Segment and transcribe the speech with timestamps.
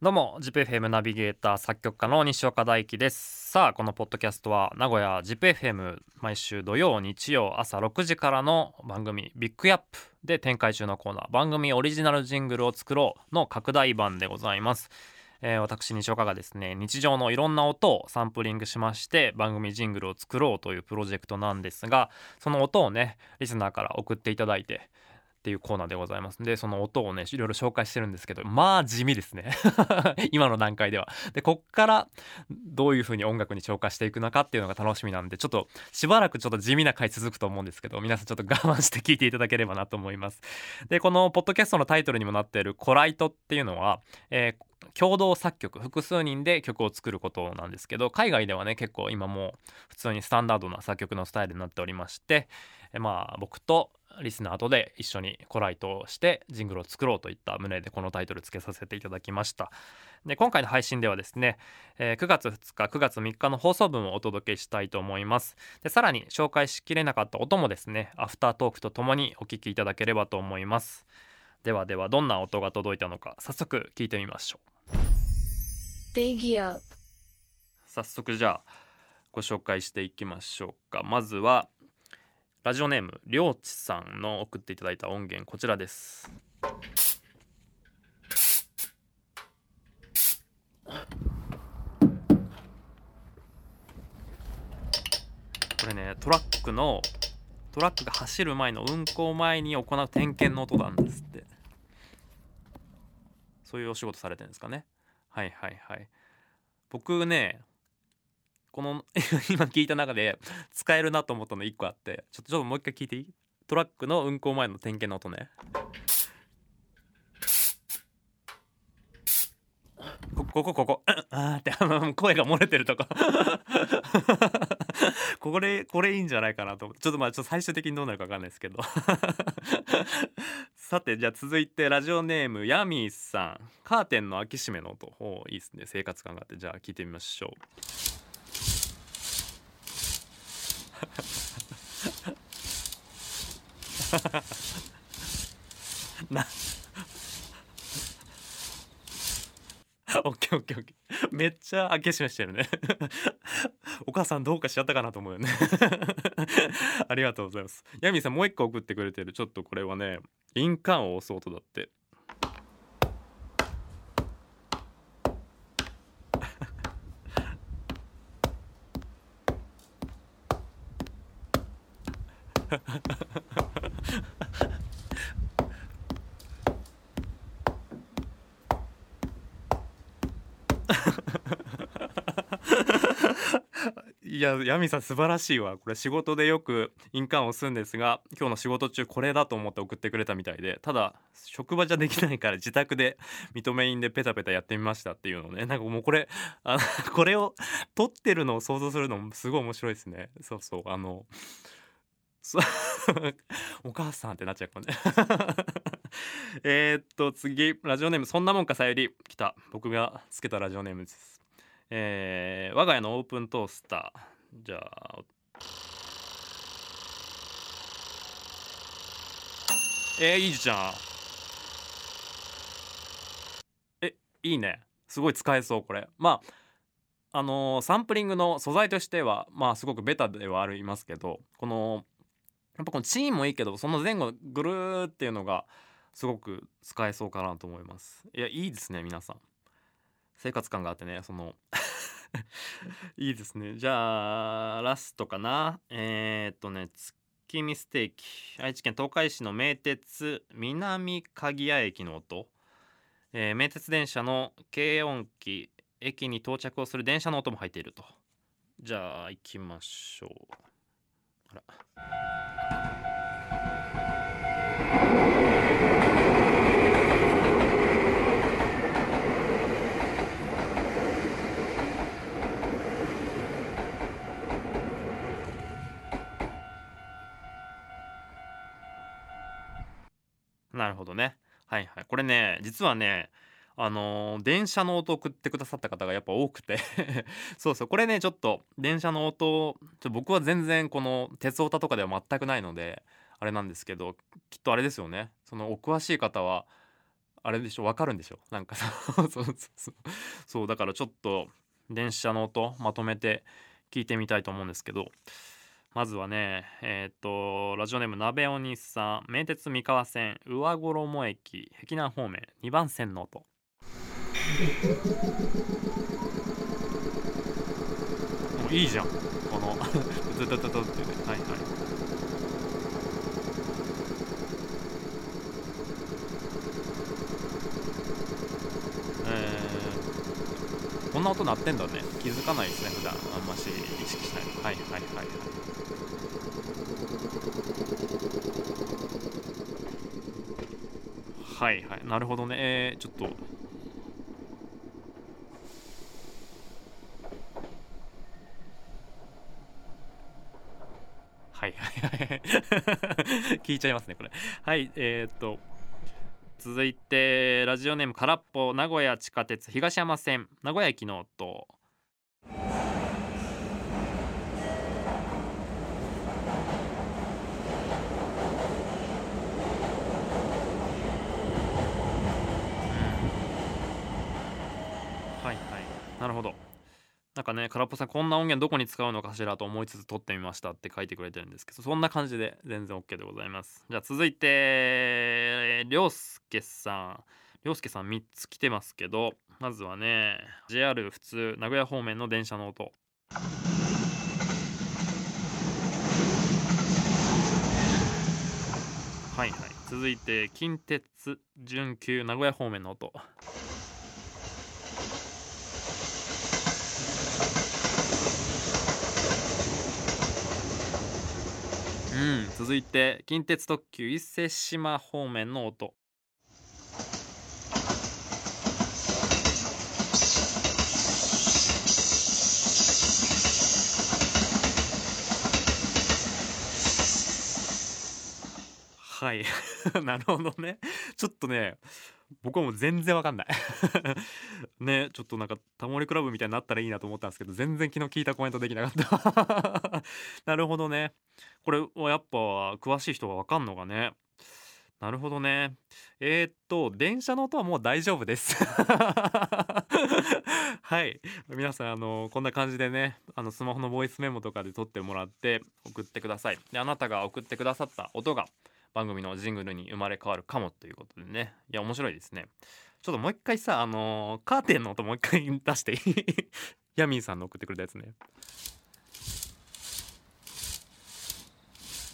[0.00, 3.50] どうも ZIPFM ナビゲーター作曲家の西岡大樹です。
[3.50, 11.32] さあこのポッドキャストは名古屋 ZIPFM 毎週土曜日曜朝6時からの番組ビッグアップで展開中のコーナー。
[11.32, 14.88] 番組オリジナルジングルを作ろうの拡大版でございます。
[15.42, 24.88] えー、私西岡がですね日常のいろんな音をサンプリングしまして番組ジングルを作ろうというプロジェクトなんですがその音をねリスナーから送っていただいて
[25.38, 26.42] っていうコーナーでございます。
[26.42, 29.52] でその音をねいろいろ紹介してるんですけどまあ地味ですね。
[30.32, 31.08] 今の段階では。
[31.32, 32.08] でこっから
[32.50, 40.40] どういう風に音楽に調化していくのかっていうのが楽しみなんでちょっとしばらくちょっと地味な回続くと思うんですけど皆さんちょっと我慢して聞いていただければなと思います。
[40.88, 49.52] でこのポッドキャストのタイトルにもなっているコライトっていうのは、えー、共同作曲複数人で曲を作ることなんですけど海外ではね結構今もう
[49.88, 52.48] 普通にスタンダードな作曲のスタイルになっておりまして
[52.98, 53.90] まあ僕と
[54.22, 59.70] リスナーとで一緒にコライトしてジングルを作ろうといった旨でこのタイトルつけさせていただきました。
[60.26, 61.58] で今回の配信ではですね、
[61.98, 65.56] えー、9月2日9月3日の放送分をお届けしたいと思います。
[65.82, 71.06] でさらに紹介しきれなかった音もですねアフタートークとともにお聞きいただければと思います。
[71.62, 74.68] ではではどんな音が届いたのか早速聞いてみましょう。
[77.86, 78.88] 早速じゃあ
[79.32, 81.02] ご紹介していきましょうか。
[81.02, 81.68] まずは
[82.68, 86.30] ラジオネームりょうちさんの送っていただいた音源こちらです。
[90.84, 90.92] こ
[95.86, 97.00] れねトラックの
[97.72, 101.44] トラックが走る前の運行前に行う点検の音なんですって。
[103.64, 104.84] そういうお仕事されてるんですかね。
[105.30, 106.06] はいはいはい。
[106.90, 107.62] 僕ね
[108.70, 109.04] この
[109.50, 110.38] 今聞いた中で
[110.72, 113.26] 使えるなと思ったの1個あってちょっとちょっともう一回聞いていい？
[113.66, 115.50] トラックの運行前の点検の音ね。
[120.34, 121.02] こここここ。
[121.30, 123.08] あってあの声が漏れてるとか
[125.40, 128.78] こ れこれいいんじゃないかなとちょっとまあちょっと最終的にどうなるか分かんないですけど。
[130.76, 133.70] さてじゃあ続いてラジオネームヤミーさん。
[133.84, 135.12] カーテンの開け閉めの音。
[135.18, 135.84] おいいですね。
[135.86, 136.56] 生活感があって。
[136.56, 138.27] じゃあ聞いてみましょう。
[146.30, 146.46] な
[150.24, 151.28] オッケーオッケーオッケー。
[151.30, 152.68] めっちゃ開け閉めしてるね。
[154.06, 155.48] お母さんどうかしちゃったかなと思うよね。
[157.08, 157.84] ありがとうございます。
[158.00, 159.32] ヤミーさんもう一個送ってくれてる。
[159.32, 160.18] ちょっとこれはね
[160.54, 161.90] 印鑑を押す音だって。
[184.22, 185.78] いやヤミさん素晴らしいわ。
[185.78, 191.14] これ仕事でよく印鑑を押すんですが今日の仕事中これだと思って送ってくれたみたいでただ
[191.44, 193.18] 職場じゃできないから自宅で
[193.54, 195.66] 認め印でペタペタやってみましたっていうのね。
[195.66, 196.28] なんかもうこれ
[196.62, 196.80] あの
[197.14, 197.54] これを
[197.94, 200.30] 撮ってるのを想像するのもすごい面白いですね。
[200.42, 201.24] そうそうあの
[203.84, 204.94] お母さんってなっちゃうかもね。
[206.64, 207.78] えっと次。
[207.82, 209.54] ラジオネームそんなもんかさゆり来た。
[209.70, 211.42] 僕がつけたラジオネームです。
[211.90, 214.64] えー、我が家のオープントースター。
[214.64, 215.18] じゃあ
[220.20, 220.92] えー、いいじゃん。
[224.00, 224.82] えいいね。
[225.06, 226.08] すごい使えそうこれ。
[226.18, 232.04] まああのー、サンプリングの素材としてはまあすごくベタではありますけどこの
[232.78, 235.64] やっぱこのチーンもいいけどその前後ぐるーっていうのが
[236.14, 238.26] すごく使えそうかなと思います。
[238.32, 239.36] いやいいですね皆さん。
[240.36, 241.56] 生活感があってねその
[243.18, 243.74] いいですね。
[243.74, 245.80] じゃあラストかな。
[245.90, 248.24] えー、っとね月見ステーキ。
[248.62, 252.48] 愛知県東海市の名鉄南鍵屋駅の音、
[253.32, 255.70] えー、名鉄電車の軽音機
[256.00, 258.04] 駅に到着をする電車の音も入っていると。
[258.80, 260.68] じゃあ行きましょう。
[261.54, 261.62] あら
[280.78, 281.36] なるほどね。
[281.66, 282.04] はいはい。
[282.06, 283.30] これね、実はね、
[283.80, 286.78] あの、電車の音を送ってくださった方がやっぱ多くて。
[287.56, 293.04] そうそうこれねちょっと電車の音ちょ僕は全然この鉄オタとかでは全くないので
[293.38, 294.16] あれなんですけど
[294.50, 295.30] きっとあれですよね。
[295.44, 296.66] そのお詳しい方は
[297.44, 298.40] あれでしょわかるんでしょ？
[298.50, 298.74] なんか
[299.14, 299.94] そうそうそう。
[300.44, 301.48] そうだからちょっと
[301.88, 303.44] 電車の音まとめて
[303.92, 305.12] 聞いてみたいと思うんですけど。
[305.94, 309.32] まずはねえっ、とラジオネーム鍋お兄さん。
[309.32, 313.46] 名鉄三河線上衣駅碧南方面2番線の音。
[318.62, 319.06] もういいじゃん。
[319.06, 319.76] この
[320.38, 321.14] ズズズズってね。
[321.26, 321.48] はいはい。
[329.26, 332.02] えー、こんな音鳴ってんだね。
[332.20, 333.14] 気づかないですね普段。
[333.14, 334.44] あんまし意識しない。
[334.62, 335.26] はいはいはいはい。
[341.58, 342.06] はいはい。
[342.06, 342.56] なるほどね。
[342.58, 343.57] えー、ちょっと
[351.78, 352.42] はいはい
[353.64, 354.30] 聞いちゃいますねこれ。
[354.62, 355.58] はいえー、っと
[356.58, 361.68] 続いてラジオネーム空っぽ名古屋地下鉄東山線名古屋駅の音。
[375.44, 375.82] はいはい。
[376.20, 376.67] なるほど。
[377.38, 383.84] なんかね空っぽさんこんな音源どこに使うのかしらと思いつつ撮ってみましたって書いてくれてるんですけどそんな感じで全然 OK でございます。
[383.88, 387.22] じゃあ続いてりょうすけさん。
[387.62, 392.90] りょうすけさん3つ来てますけどまずはね JR 普通名古屋方面の電車の音。
[399.36, 399.58] はいはい。
[399.88, 403.12] 続いて近鉄準急名古屋方面の音。
[412.18, 412.50] うん。
[412.58, 415.94] 続いて近鉄特急伊勢志摩方面の音。
[428.96, 429.44] はい。
[430.02, 430.78] なるほどね。
[431.16, 431.78] ちょっとね
[432.42, 433.46] 僕はもう全然わかんない。
[434.80, 440.02] ねちょっとなんかタモリクラブみたいになったらいいなと思ったんですけど全然昨日聞いたコメントできなかった。
[440.44, 441.14] なるほどね。
[441.62, 442.38] これはやっぱ
[442.74, 444.12] 詳しい人がわかんのがね。
[445.00, 445.76] なるほどね。
[446.18, 448.56] えー、っと電車の音はもう大丈夫です。
[450.82, 451.20] はい。
[451.48, 456.58] 皆さんあのこんな感じでねあのスマホのボイスメモとかで撮ってもらって送ってください。
[456.72, 458.46] であなたが送ってくださった音が
[458.94, 461.54] 番組のジングルに生まれ変わるかもということでね。
[461.70, 462.46] いや面白いですね。
[463.02, 466.00] ちょっともう一回さあのー、カーテンの音もう一回出していい？
[466.96, 468.14] ヤミーさんの送ってくれたやつね。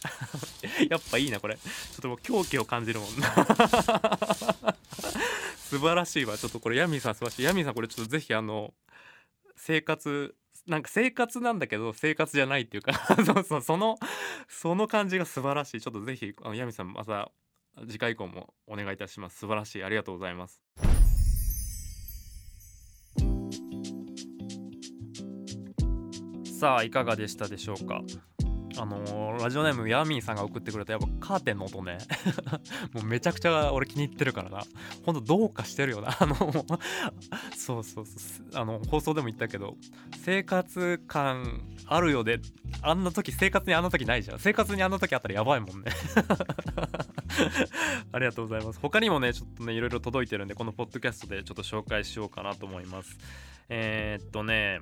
[0.88, 1.56] やっぱいいなこれ。
[1.56, 1.62] ちょ
[1.98, 3.28] っともう狂気を感じるもんな。
[5.58, 6.36] 素晴らしいわ。
[6.38, 7.42] ちょっとこれヤミーさん素晴らしい。
[7.44, 8.74] ヤミーさんこれちょっとぜひあの
[9.56, 10.34] 生活
[10.70, 12.92] なんか生活なんだけど生活じゃないっていうか
[13.26, 13.98] そうそうその
[14.48, 15.80] その感じが素晴らしい。
[15.80, 17.32] ちょっとぜひあのヤミさんまた
[17.88, 19.38] 次回以降もお願いいたします。
[19.38, 19.84] 素晴らしい。
[19.84, 20.62] ありがとうございます。
[26.44, 28.00] さあいかがでしたでしょうか？
[28.80, 31.98] あのー、ラジオネームヤミーさんが送ってくれたやっぱカーテンの音ね。
[32.94, 34.62] もうめちゃくちゃ俺気に入ってるからな。
[35.04, 36.16] ほんとどうかしてるよな。
[36.18, 36.34] あの
[37.54, 38.46] そうそうそう。
[38.54, 39.76] あの放送でも言ったけど
[40.24, 42.40] 生活感あるよで
[42.80, 44.38] あんな時生活にあんな時ないじゃん。
[44.38, 45.92] 生活にあんな時あったらやばいもんね。
[48.12, 48.80] ありがとうございます。
[48.80, 53.18] 他にもねちょっとねいろいろ届いてるんでこのポッドキャストでちょっと紹介しようかなと思います。
[53.68, 54.80] えー、っとね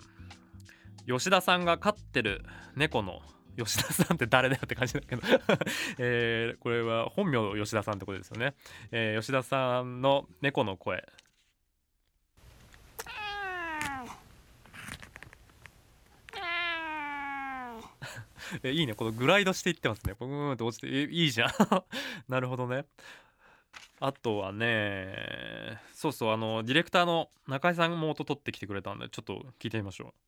[1.08, 2.44] 吉田さんが飼ってる
[2.76, 3.22] 猫の
[3.64, 5.22] 吉田さんって誰だよって感じだけど。
[5.98, 8.54] えー、これは本名吉田さんってことですよね、
[8.92, 11.04] えー、吉田さんの猫の声。
[18.62, 18.94] えいいね。
[18.94, 20.14] このグライドしていってますね。
[20.18, 21.50] ブーンって落ちていいじゃん。
[22.28, 22.86] なるほどね。
[24.00, 30.27] あとはねそうそうあのディレクターの中井さんも音取ってきてくれたんでちょっと聞いてみましょう。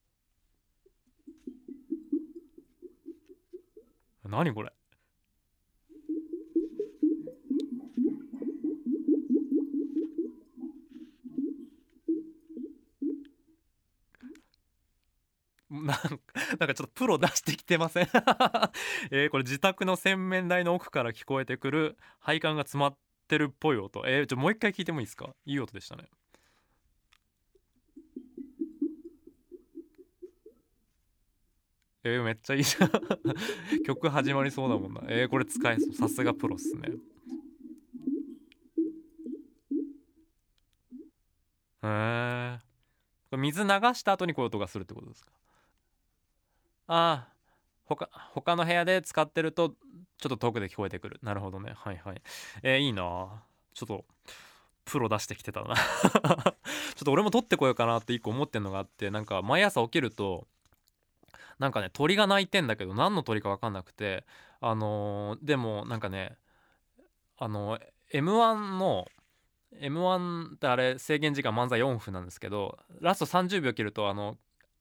[4.31, 4.73] 何これ。
[15.71, 15.99] なんか
[16.59, 18.09] なんかちょっとプロ出してきてません？
[19.13, 24.03] え、これ自宅の洗面台の奥から聞こえてくる配管が詰まってるっぽい音。
[24.07, 25.35] えー、ちょもう一回聞いてもいいですか？
[25.47, 26.09] いい音でしたね。
[32.05, 32.91] えー、めっちゃいいじゃん。
[33.85, 35.03] 曲始まりそうだもんな。
[35.09, 35.95] えー、これ使えそう。
[35.95, 36.89] さすがプロっすね。
[41.83, 45.33] へえー、水流した後にこういう音がするってことですか？
[46.89, 47.33] ああ
[47.85, 49.71] 他他の部屋で使ってると
[50.19, 51.19] ちょっと遠くで聞こえてくる。
[51.23, 51.73] なるほどね。
[51.77, 52.23] はいはい。
[52.63, 53.45] えー、いいな。
[53.75, 54.05] ちょっと
[54.85, 55.75] プロ出してきてたな。
[55.77, 60.47] ちょっと俺も撮ってこようかなって一個思ってんのがあってなんか毎朝起きると
[61.61, 64.25] なんかね鳥が鳴いてんだけど何の鳥か分かんなくて
[64.61, 66.37] あのー、でもなんかね
[67.39, 67.79] あの
[68.13, 69.07] m 1の
[69.79, 74.37] m 1ってあれ制限時間漫才4分なんですけどラスト30秒切るとあの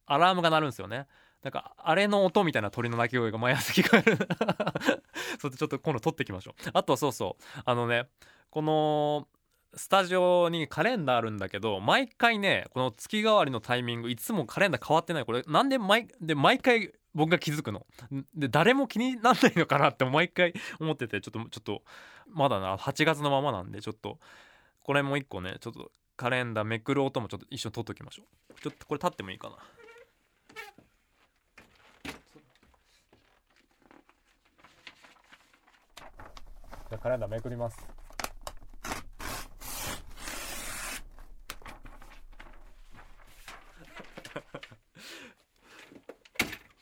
[0.05, 1.05] アラームが鳴るんですよね。
[1.43, 4.17] なんかあれの音みたいな鳥の鳴き声が毎朝聞こえる。
[5.39, 6.69] そうちょっと今度撮ってきましょう。
[6.73, 7.61] あとそうそう。
[7.63, 8.07] あのね
[8.49, 9.27] この
[9.75, 15.25] スタジオにカレンダーあるんだけど毎回ねこの月替わりのタイミングいつもカレンダー変わってない。
[15.25, 17.85] これなんで毎で毎回僕が気づくの？
[18.35, 21.83] で誰も気になんないのかなって毎回思っててちょっとちょっと
[22.27, 24.17] まだな8月のままなんでちょっと
[24.83, 28.61] これも一個ねちょっとカレンダーめくる音もちょっと一緒に撮っときましょう。
[28.61, 29.55] ちょっとこれ立ってもいいかな？
[36.89, 37.98] じゃカレンダーめくります。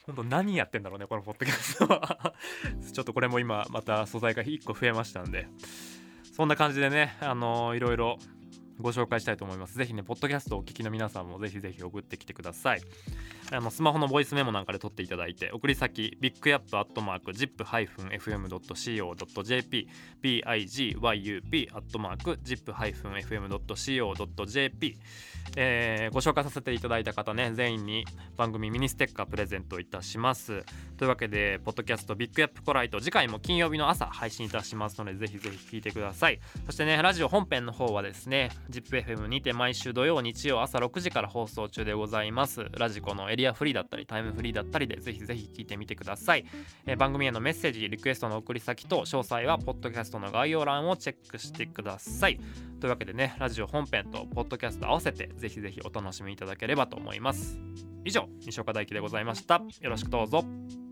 [0.08, 2.34] 本当何やってんだろうねこのポッドキャストは
[2.94, 5.48] ちょっとこれも今また素材が1個増えましたんで
[6.38, 8.18] そんな感じでねあの、いろいろ
[8.80, 9.76] ご紹介したいと思います。
[9.76, 12.82] ぜひね、ポッドキャストをお聞きの皆さんもぜひぜひ送ってきてください。
[13.50, 17.88] あのスマホのボイスメモなんかで撮っていただいて、送り先、ビッグアップアットマーク zip-fm.co.jp、
[20.22, 22.98] bigup アットマーク zip-fm.co.jp、
[25.56, 30.66] えー、ご紹介させていただいた方ね、全員に番組ミニステッカープレゼントいたします。
[30.98, 36.40] というわけで、ポッドキャストビッグアップコライト、次回も金曜日の朝配信いたしますので、ぜひぜひ聞いてください。
[36.66, 46.46] そしてね、ラジオ本編の方はですね、ZIPFM にて毎週土曜日曜朝6時から放送中でございますラジコのリアフリーだったりタイムフリーだったりでぜひぜひ聞いてみてください、
[46.86, 52.40] えー、番組へのメッセージリクエストの送り先と詳細はポッドキャストの概要欄をチェックしてください。
[52.80, 57.60] というわけでねラジオ本編とポッドキャスト合わせてぜひぜひお楽しみいただければと思います。
[58.04, 59.62] 以上西岡大輝でございました。
[59.82, 60.87] よろしくどうぞ。